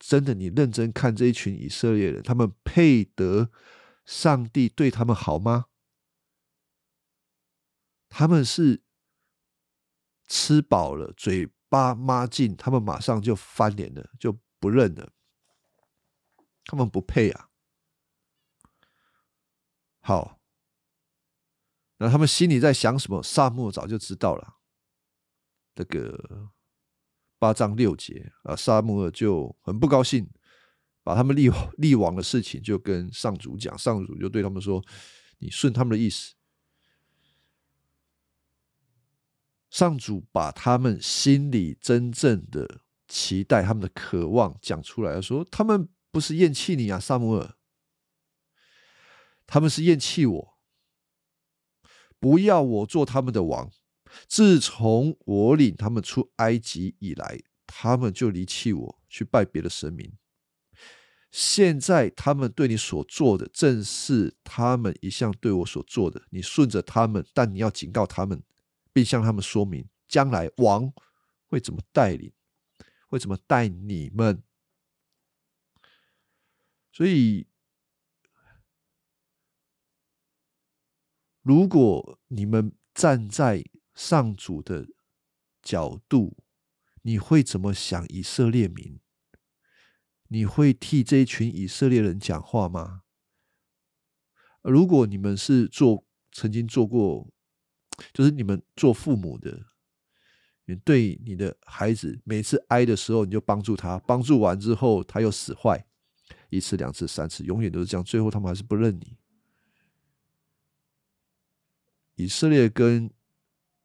[0.00, 3.52] 真的你认真看这一群以色列人，他们配得
[4.04, 5.66] 上帝对他们好吗？
[8.08, 8.82] 他们是。
[10.28, 15.12] 吃饱了，嘴巴抹净，他们马上就翻脸了，就不认了。
[16.64, 17.48] 他们不配啊！
[20.06, 20.38] 好，
[21.96, 23.20] 那他们心里在想什么？
[23.20, 24.58] 萨母早就知道了。
[25.74, 26.48] 这个
[27.40, 30.30] 八章六节啊，萨母尔就很不高兴，
[31.02, 34.80] 把他们立立王的事情就跟上主讲，上主就对他们说
[35.38, 36.36] ：“你顺他们的意思。”
[39.68, 47.55] 上主把他们心里真正的期待、他们的渴望讲出来，说：“他们不是厌弃你啊，萨姆尔，
[49.46, 50.58] 他们是厌弃我，
[52.18, 53.70] 不要我做他们的王。
[54.26, 60.12] 自从我领他们出埃及以来，他们就离弃我，去拜别的神明。
[61.30, 66.22] 现在他们对你所做的，正是他们一向对我所做的。
[66.30, 68.42] 你顺着他们，但你要警告他们。”
[68.96, 70.90] 并向他们说明，将来王
[71.48, 72.32] 会怎么带领，
[73.08, 74.42] 会怎么带你们。
[76.90, 77.46] 所以，
[81.46, 84.84] 如果你们站在上主的
[85.62, 86.36] 角度，
[87.02, 88.98] 你会怎么想以色列民？
[90.26, 93.02] 你会替这一群以色列人讲话吗？
[94.62, 97.30] 如果你们是做曾经做过，
[98.12, 99.66] 就是你们做父母的，
[100.64, 105.86] 你对你的孩子每次哀的时候，你就帮助他，帮助完之后他又使坏，
[106.50, 109.16] 一次、两次、三次，永远都是这样，最后他们还是不认你。
[112.16, 113.10] 以色列跟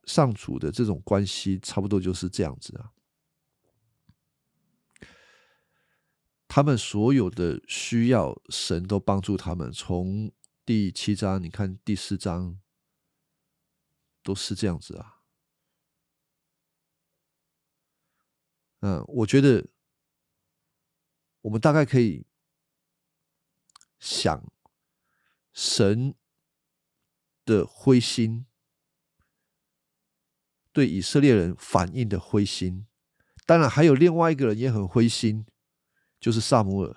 [0.05, 2.91] 上主的这种关系，差不多就是这样子啊。
[6.47, 9.71] 他们所有的需要，神都帮助他们。
[9.71, 10.31] 从
[10.65, 12.59] 第七章，你看第四章，
[14.21, 15.21] 都是这样子啊。
[18.81, 19.69] 嗯，我觉得
[21.41, 22.25] 我们大概可以
[23.99, 24.51] 想
[25.53, 26.15] 神
[27.51, 28.45] 的灰心，
[30.71, 32.87] 对以色列人反应的灰心。
[33.45, 35.45] 当然，还有另外一个人也很灰心。
[36.21, 36.95] 就是萨姆尔，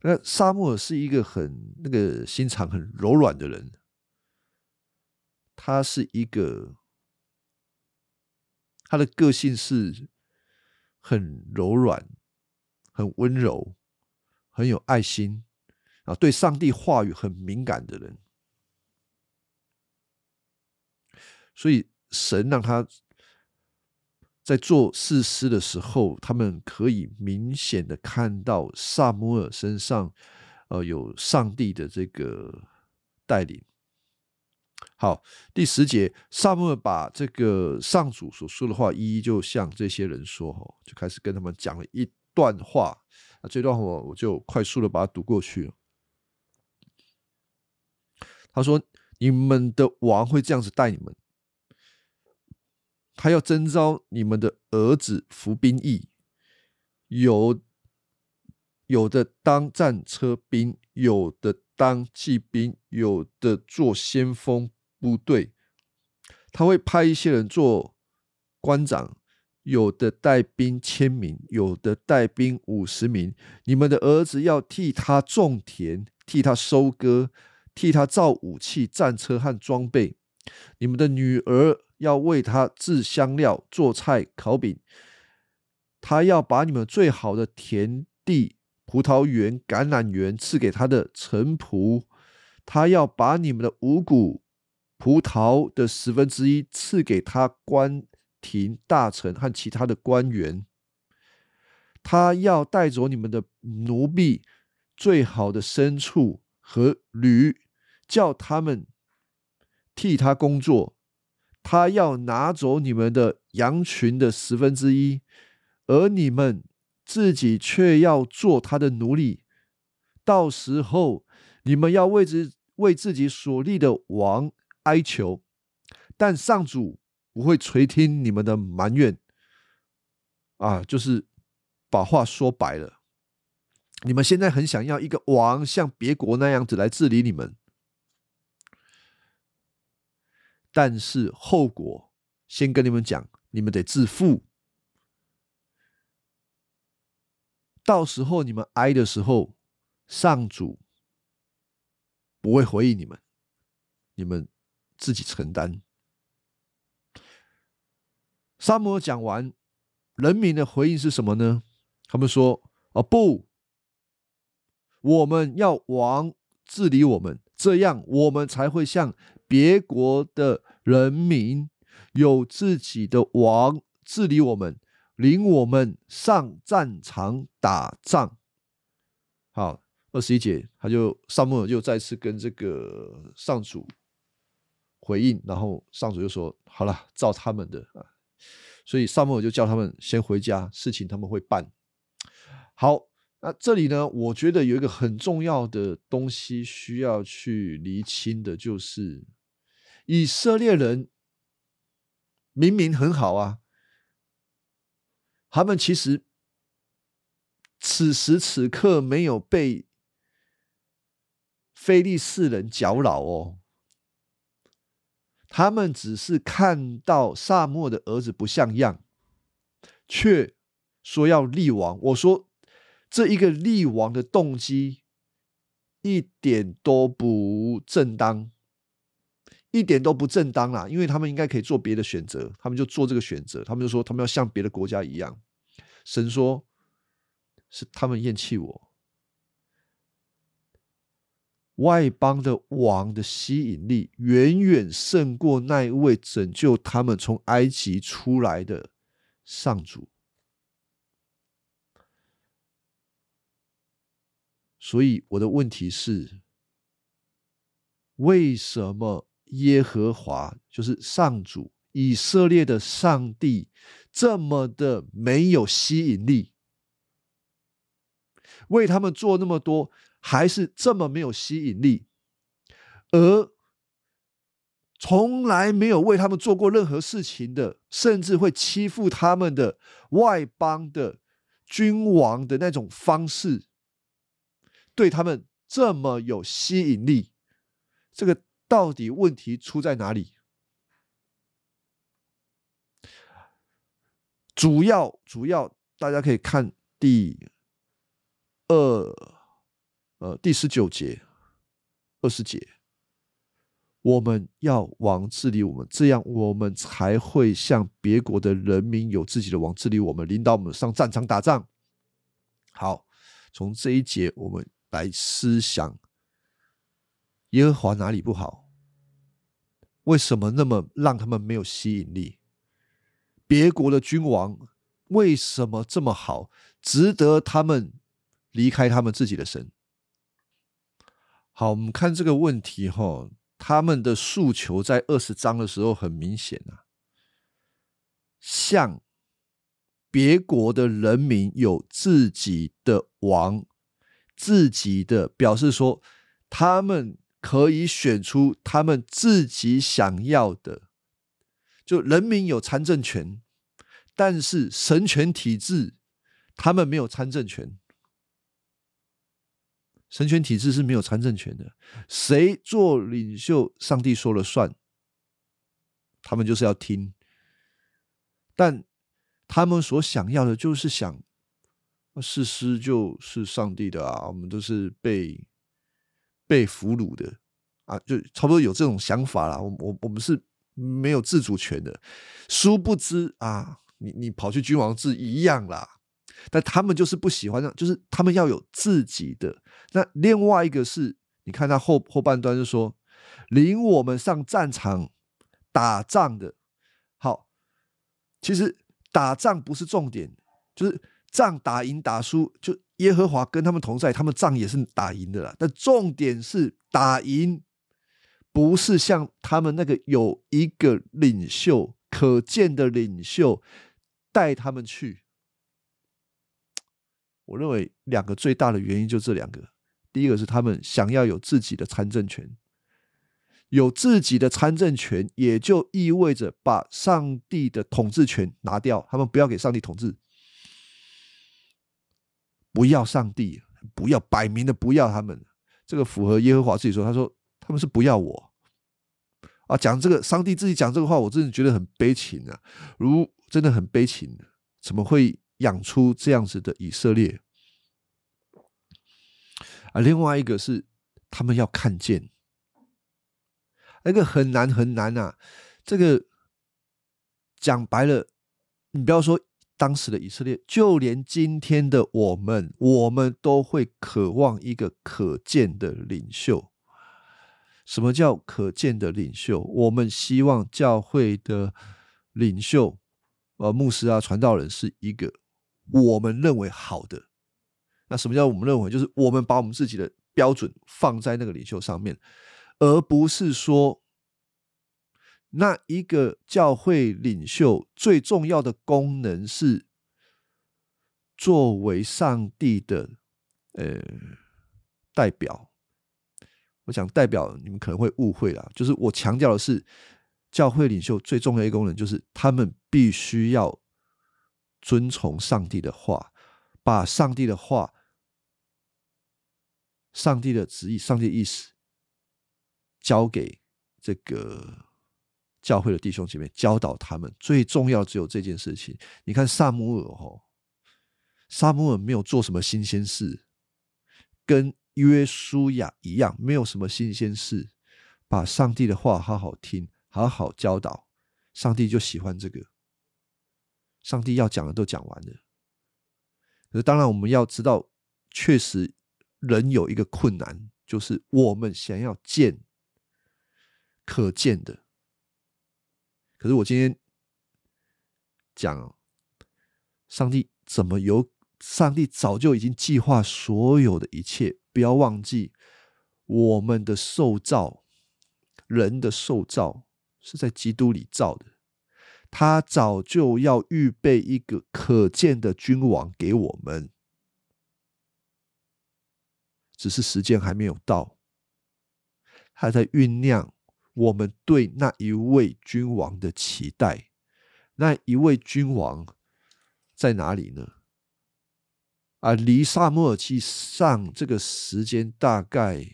[0.00, 3.70] 那萨姆尔是一个很那个心肠很柔软的人，
[5.54, 6.74] 他是一个，
[8.86, 10.08] 他的个性是
[10.98, 12.08] 很柔软、
[12.90, 13.76] 很温柔、
[14.50, 15.44] 很有爱心
[16.06, 18.18] 啊，对上帝话语很敏感的人，
[21.58, 22.86] 所以神让他。
[24.48, 30.10] 在做事师的时候，他们可以明显的看到萨摩尔身上，
[30.68, 32.62] 呃，有上帝的这个
[33.26, 33.62] 带领。
[34.96, 42.96] 好，第十节，萨摩尔把这个上主所说的话一一就向这些人说，哦，就开始跟他们讲了一段话。
[43.42, 45.70] 那这段话我就快速的把它读过去。
[48.50, 48.82] 他说
[49.20, 51.14] ：“你们的王会这样子带你们。”
[53.20, 56.08] 他要征召你们的儿子服兵役，
[57.08, 57.60] 有
[58.86, 65.52] 有的当战车兵，有的当骑兵，有的做先锋部队。
[66.52, 67.96] 他会派一些人做
[68.60, 69.16] 官长，
[69.64, 73.34] 有的带兵千名，有的带兵五十名。
[73.64, 77.30] 你们的儿子要替他种田，替他收割，
[77.74, 80.16] 替他造武器、战车和装备。
[80.78, 81.80] 你们的女儿。
[81.98, 84.78] 要为他制香料、做菜、烤饼。
[86.00, 88.56] 他要把你们最好的田地、
[88.86, 92.04] 葡萄园、橄榄园赐给他的臣仆。
[92.64, 94.42] 他要把你们的五谷、
[94.96, 98.04] 葡萄的十分之一赐给他官
[98.40, 100.66] 廷大臣和其他的官员。
[102.02, 104.42] 他要带走你们的奴婢、
[104.96, 107.56] 最好的牲畜和驴，
[108.06, 108.86] 叫他们
[109.94, 110.97] 替他工作。
[111.70, 115.20] 他要拿走你们的羊群的十分之一，
[115.86, 116.64] 而你们
[117.04, 119.42] 自己却要做他的奴隶。
[120.24, 121.26] 到时候，
[121.64, 124.50] 你们要为之为自己所立的王
[124.84, 125.42] 哀求，
[126.16, 126.98] 但上主
[127.34, 129.18] 不会垂听你们的埋怨。
[130.56, 131.26] 啊，就是
[131.90, 133.00] 把话说白了，
[134.06, 137.54] 你们现在很想要一个王，像别国那样子来治理你们。
[140.78, 142.12] 但是后果，
[142.46, 144.44] 先跟你们讲，你们得自负。
[147.82, 149.56] 到时候你们挨的时候，
[150.06, 150.78] 上主
[152.40, 153.20] 不会回应你们，
[154.14, 154.46] 你们
[154.96, 155.82] 自己承担。
[158.60, 159.52] 沙摩讲完，
[160.14, 161.64] 人民的回应是什么呢？
[162.06, 162.62] 他们说
[162.94, 163.48] ：“哦，不，
[165.00, 166.32] 我们要王
[166.64, 169.16] 治理我们，这样我们才会像。”
[169.48, 171.70] 别国的人民
[172.12, 174.78] 有自己的王治理我们，
[175.16, 178.36] 领我们上战场打仗。
[179.50, 183.88] 好，二十一节，他就萨母尔就再次跟这个上主
[185.00, 188.04] 回应，然后上主就说：“好了，照他们的啊。”
[188.84, 191.72] 所以萨母尔就叫他们先回家，事情他们会办。
[192.74, 193.08] 好，
[193.40, 199.24] 那这里呢，我觉得有一个很重要的东西需要去厘清的，就是。
[200.10, 201.10] 以色列人
[202.54, 203.58] 明明很好啊，
[205.50, 206.24] 他们其实
[207.78, 209.86] 此时此刻没有被
[211.74, 213.58] 非利士人搅扰哦，
[215.46, 219.04] 他们只是看到萨默的儿子不像样，
[220.08, 220.54] 却
[221.02, 222.00] 说要立王。
[222.00, 222.48] 我说
[223.10, 225.02] 这一个立王的动机
[226.00, 228.50] 一点都不正当。
[229.78, 235.40] 一点都不正当啦，因为他们应该可以做别的选择，他们就做这个选择，他们就说他们要像别的国家一样。
[236.04, 236.64] 神说，
[237.70, 238.88] 是他们厌弃我。
[241.76, 248.90] 外邦的王的吸引力远远胜过那一位拯救他们从埃及出来的
[249.44, 250.08] 上主，
[254.80, 256.40] 所以我的问题是：
[258.16, 263.68] 为什么耶和华就是上主以色列的上帝
[264.12, 266.52] 这么的没有吸引力？
[268.68, 269.90] 为他们做那么多？
[270.20, 272.06] 还是这么没有吸引力，
[273.12, 273.52] 而
[274.98, 279.78] 从来没有为他们做过任何事情的，甚至会欺负他们的
[280.10, 281.20] 外邦的
[281.64, 283.62] 君王的那种方式，
[284.96, 287.30] 对他们这么有吸引力，
[288.12, 290.34] 这个到底问题出在哪里？
[294.54, 297.48] 主要主要大家可以看第
[298.68, 299.34] 二。
[300.20, 301.22] 呃，第十九节、
[302.22, 302.58] 二十节，
[304.02, 311.68] 我们要王治理我们，这样我们才会像别国的人民有自己的王治理我们，领导我们上战场打仗。
[312.72, 313.06] 好，
[313.52, 315.96] 从这一节我们来思想
[317.50, 318.68] 耶和华哪里不好？
[320.04, 322.38] 为什么那么让他们没有吸引力？
[323.46, 324.58] 别国的君王
[325.08, 327.92] 为什么这么好，值得他们
[328.52, 329.70] 离开他们自己的神？
[331.52, 336.84] 好，我们看这个问题哈，他们的诉求在二十章的时候很明显啊，
[338.38, 339.02] 像
[340.10, 343.66] 别国的人民有自己的王，
[344.36, 346.00] 自己的表示说，
[346.48, 350.82] 他们可以选出他们自己想要的，
[351.84, 353.40] 就人民有参政权，
[354.14, 355.94] 但是神权体制
[356.56, 357.78] 他们没有参政权。
[360.10, 361.76] 神权体制是没有参政权的，
[362.08, 364.74] 谁做领袖，上帝说了算，
[366.22, 367.12] 他们就是要听。
[368.56, 368.84] 但
[369.46, 371.22] 他们所想要的，就是想，
[372.22, 375.46] 事实就是上帝的啊，我们都是被
[376.48, 377.32] 被俘虏的
[377.84, 379.62] 啊，就差不多有这种想法了。
[379.62, 380.42] 我我我们是
[380.74, 382.00] 没有自主权的，
[382.48, 385.86] 殊不知啊，你你跑去君王制一样啦。
[386.50, 389.60] 但他们就是不喜欢这样，就是他们要有自己的。
[389.92, 392.96] 那另外一个是，你看他后后半段就说，
[393.48, 395.10] 领我们上战场
[395.72, 396.54] 打仗的。
[397.16, 397.48] 好，
[398.40, 398.78] 其实
[399.10, 400.36] 打仗不是重点，
[400.76, 405.54] 就是仗打赢打输，就耶和华跟他们同在，他们仗也是打赢的啦。
[405.58, 407.62] 但重点是打赢，
[408.52, 413.62] 不是像他们那个有一个领袖，可见的领袖
[414.32, 415.22] 带他们去。
[417.46, 419.68] 我认为两个最大的原因就这两个，
[420.12, 422.56] 第一个是他们想要有自己的参政权，
[423.70, 430.16] 有自己的参政权，也就意味着把上帝的统治权拿掉，他们不要给上帝统治，
[432.78, 433.60] 不要上帝，
[433.92, 435.44] 不要摆明的不要他们，
[435.84, 438.52] 这个符合耶和华自己说，他说他们是不要我
[439.66, 442.60] 啊，讲这个上帝自己讲这个话，我真的觉得很悲情啊，
[442.96, 444.38] 如真的很悲情，
[444.80, 445.40] 怎么会？
[445.58, 447.40] 养出这样子的以色列，
[449.92, 450.86] 啊，另外一个是
[451.32, 452.30] 他们要看见，
[454.04, 455.36] 那个很难很难啊。
[455.82, 456.26] 这个
[457.58, 458.28] 讲白了，
[458.92, 459.40] 你不要说
[459.78, 466.70] 当时的以色列，就连今天的我们，我们都会渴望一个可见的领袖。
[467.86, 469.60] 什么叫可见的领袖？
[469.60, 471.72] 我们希望教会的
[472.32, 472.98] 领袖，
[473.56, 475.32] 呃，牧师啊，传道人是一个。
[475.90, 477.28] 我们认为好的，
[478.08, 478.90] 那什么叫我们认为？
[478.90, 482.18] 就是我们把我们自己的标准放在那个领袖上面，
[482.78, 484.02] 而不是说
[485.50, 489.86] 那一个教会领袖最重要的功能是
[491.36, 493.10] 作为上帝的
[493.72, 494.00] 呃
[495.14, 495.70] 代表。
[496.84, 499.84] 我想代表，你们可能会误会了，就是我强调的是
[500.50, 503.80] 教会领袖最重要的功能，就是他们必须要。
[504.80, 506.32] 遵从上帝的话，
[506.84, 507.92] 把上帝的话、
[510.12, 511.72] 上帝的旨意、上帝意思
[513.00, 513.60] 交给
[514.00, 514.87] 这个
[515.68, 517.30] 教会的弟兄姐妹，教导他们。
[517.38, 518.96] 最重要只有这件事情。
[519.24, 520.40] 你看萨姆尔哦，
[521.50, 523.44] 萨姆尔没有做什么新鲜事，
[524.46, 527.68] 跟约书亚一样，没有什么新鲜事，
[528.26, 531.06] 把上帝的话好好听，好好教导，
[531.52, 532.64] 上帝就喜欢这个。
[534.02, 535.34] 上帝要讲的都讲完了。
[536.72, 537.90] 可是当然，我们要知道，
[538.30, 538.94] 确实
[539.40, 542.58] 人有一个困难，就是我们想要见
[544.06, 544.84] 可见的。
[546.38, 546.98] 可是我今天
[548.54, 548.96] 讲，
[550.08, 551.30] 上帝怎么有？
[551.60, 555.52] 上帝早就已经计划所有的一切，不要忘记
[556.24, 557.82] 我们的受造，
[558.68, 559.84] 人的受造
[560.20, 561.46] 是在基督里造的。
[562.30, 566.90] 他早就要预备一个可见的君王给我们，
[569.76, 571.18] 只是时间还没有到，
[572.52, 573.52] 还在酝酿
[573.98, 577.08] 我们对那一位君王的期待。
[577.74, 579.04] 那一位君王
[579.96, 580.74] 在哪里呢？
[582.20, 585.84] 啊，离萨摩尔记上这个时间大概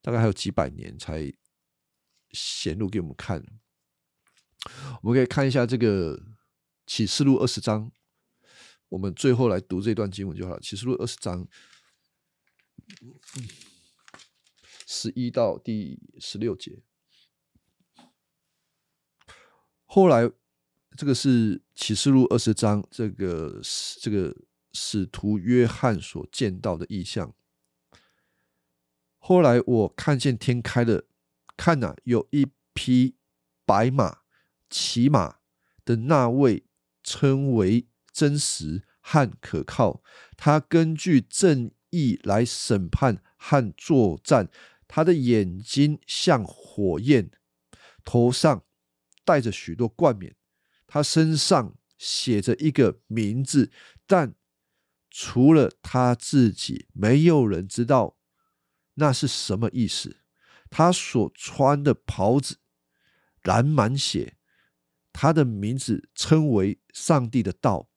[0.00, 1.32] 大概还有几百年才
[2.30, 3.44] 显露给我们看。
[5.02, 6.20] 我们可以看一下这个
[6.86, 7.90] 启示录二十章，
[8.88, 10.60] 我们最后来读这段经文就好了。
[10.60, 11.46] 启示录二十章
[14.86, 16.80] 十一到第十六节。
[19.84, 20.30] 后来，
[20.96, 23.60] 这个是启示录二十章，这个
[24.00, 24.34] 这个
[24.72, 27.34] 使徒约翰所见到的异象。
[29.18, 31.04] 后来我看见天开了，
[31.56, 33.16] 看呐，有一匹
[33.66, 34.20] 白马。
[34.68, 35.36] 骑马
[35.84, 36.66] 的那位
[37.04, 40.02] 称为真实和可靠，
[40.36, 44.50] 他根据正义来审判和作战。
[44.88, 47.30] 他的眼睛像火焰，
[48.04, 48.64] 头上
[49.24, 50.34] 戴着许多冠冕，
[50.86, 53.70] 他身上写着一个名字，
[54.06, 54.34] 但
[55.10, 58.16] 除了他自己，没有人知道
[58.94, 60.18] 那是什么意思。
[60.68, 62.58] 他所穿的袍子
[63.42, 64.36] 染满血。
[65.12, 67.88] 他的名字称为上帝的道。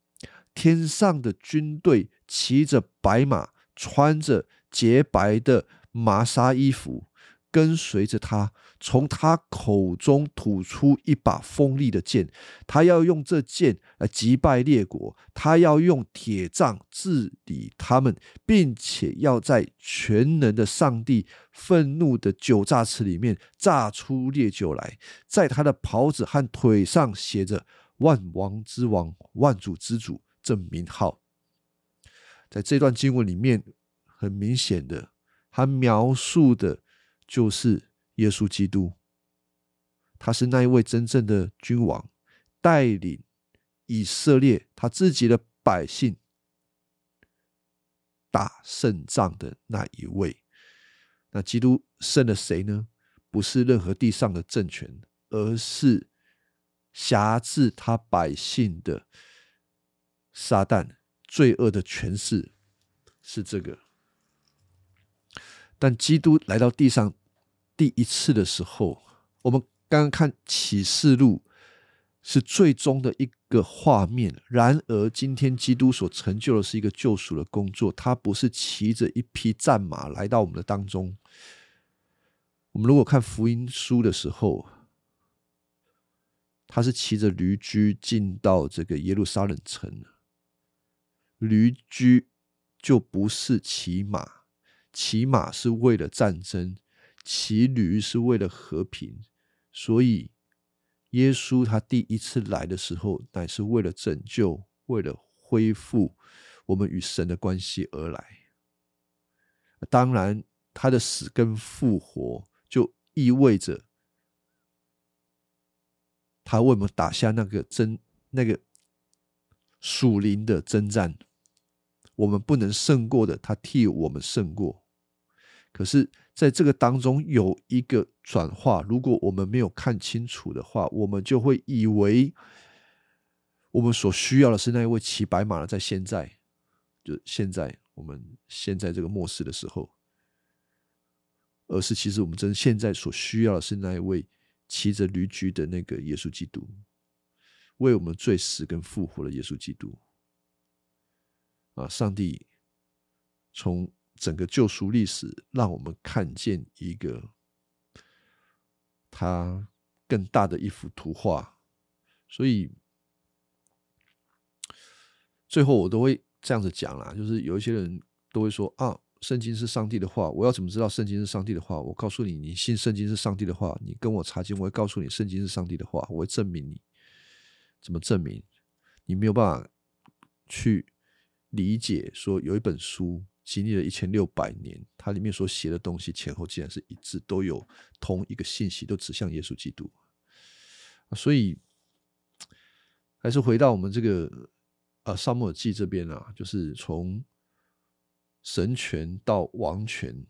[0.54, 7.08] 天上的军队骑着白马，穿着洁白的麻纱衣服，
[7.52, 8.52] 跟随着他。
[8.82, 12.30] 从他口中吐出一把锋利的剑，
[12.66, 18.16] 他要用这剑来击败列国，他要用铁杖治理他们，
[18.46, 24.98] 并且要在全能的上帝愤怒的酒榨池里面榨出烈酒来。
[25.28, 27.66] 在他的袍子和腿上写着
[28.00, 31.20] “万王之王，万主之主”这名号。
[32.50, 33.62] 在这段经文里面，
[34.06, 35.12] 很明显的，
[35.60, 36.82] 他描述的
[37.28, 37.90] 就是。
[38.20, 38.96] 耶稣基督，
[40.18, 42.12] 他是那一位真正的君王，
[42.60, 43.24] 带领
[43.86, 46.18] 以色列他自己的百姓
[48.30, 50.44] 打胜仗的那一位。
[51.30, 52.90] 那基督胜了谁呢？
[53.32, 56.10] 不是任何地上的政权，而是
[56.92, 59.08] 辖制他百姓的
[60.34, 62.52] 撒旦罪恶的权势，
[63.22, 63.89] 是这个。
[65.80, 67.14] 但基督来到地上。
[67.78, 69.02] 第一次的时候，
[69.44, 71.42] 我们刚刚看启示录
[72.22, 74.36] 是最终的一个画面。
[74.50, 77.90] 然而，今天基督所成就的是一个救赎的工作。
[77.94, 81.16] 他不是骑着一匹战马来到我们的当中。
[82.74, 84.68] 我们如果看福音书的时候，
[86.68, 90.04] 他是骑着驴驹进到这个耶路撒冷城。
[91.38, 92.28] 驴驹
[92.82, 94.39] 就不是骑马，
[95.02, 96.76] 骑马是为了战争。
[97.24, 99.24] 骑驴是为了和平，
[99.72, 100.32] 所以
[101.12, 106.18] 耶稣他第一次来的时候，乃是为了拯救、为了恢复
[106.66, 108.50] 我们与神的关系而来。
[109.90, 110.44] 当然，
[110.74, 113.86] 他的死跟复活就意味着
[116.44, 118.00] 他为我们打下那个真
[118.32, 118.60] 那个
[119.80, 121.18] 属灵的征战，
[122.16, 124.86] 我们不能胜过的，他替我们胜过。
[125.72, 132.34] 可是，在这个当中有一个转化，如果我们没有看清楚的话，我们就会以为
[133.72, 136.40] 我们所需要的是那一位骑白马的，在现在，
[137.04, 139.96] 就现在我们现在这个末世的时候，
[141.68, 144.28] 而是其实我们真现在所需要的是那一位
[144.68, 146.68] 骑着驴驹的那个耶稣基督，
[147.78, 149.98] 为我们罪死跟复活的耶稣基督。
[151.76, 152.48] 啊，上帝
[153.54, 153.90] 从。
[154.20, 157.32] 整个救赎历史，让我们看见一个
[159.10, 159.68] 他
[160.08, 161.58] 更大的一幅图画。
[162.28, 162.70] 所以
[165.48, 168.02] 最后我都会这样子讲啦，就是有一些人
[168.32, 171.80] 都会说啊，圣经是上帝的话，我要怎么知道圣经是上帝的话？
[171.80, 176.82] 我告诉你，你信圣经是上帝的话，你跟我查经，我会告诉你圣经是上帝的话，我会证明你。
[177.82, 178.44] 怎么证明？
[179.06, 179.70] 你没有办法
[180.48, 180.86] 去
[181.50, 187.68] 理解说有一本书经历了一千六百年，它里面所写的东西前后竟然是一致，都有
[188.00, 189.92] 同一个信息，都指向耶稣基督。
[191.16, 191.58] 所以，
[193.18, 194.52] 还是回到我们这个
[195.02, 197.26] 呃《沙漠耳记》这边啊，就是从
[198.44, 200.28] 神权到王权，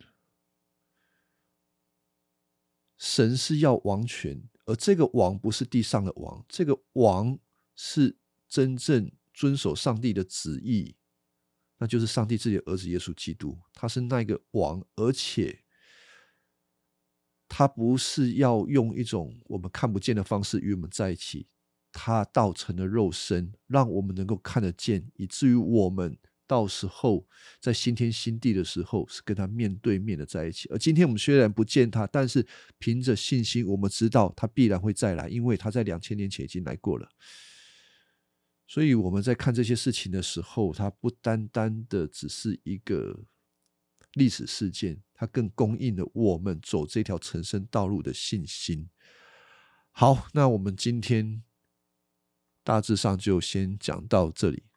[2.98, 4.42] 神是要王权。
[4.64, 7.38] 而这个王不是地上的王，这个王
[7.76, 8.18] 是
[8.48, 10.96] 真正遵守上帝的旨意，
[11.80, 15.64] 那就是上帝自己的儿子耶稣基督，他是那个王，而且
[17.48, 21.48] 他不是要用一种我们看不见的方式与我们在一起，
[21.92, 26.18] 他道成了肉身，让我们能够看得见，以至于我们。
[26.50, 27.28] 到时候
[27.62, 30.68] 在新天新地的时候，是跟他面对面的在一起。
[30.70, 32.44] 而今天我们虽然不见他，但是
[32.80, 37.08] 凭着信心，我们知道他必然会再来，因为他在两千年前已经来过了。
[38.70, 43.26] 所以我们在看这些事情的时候，它不单单的只是一个
[44.14, 48.88] 历史事件，它更供应了我们走这条成生道路的信心。
[49.90, 51.42] 好，那我们今天
[52.64, 54.69] 大致上就先讲到这里。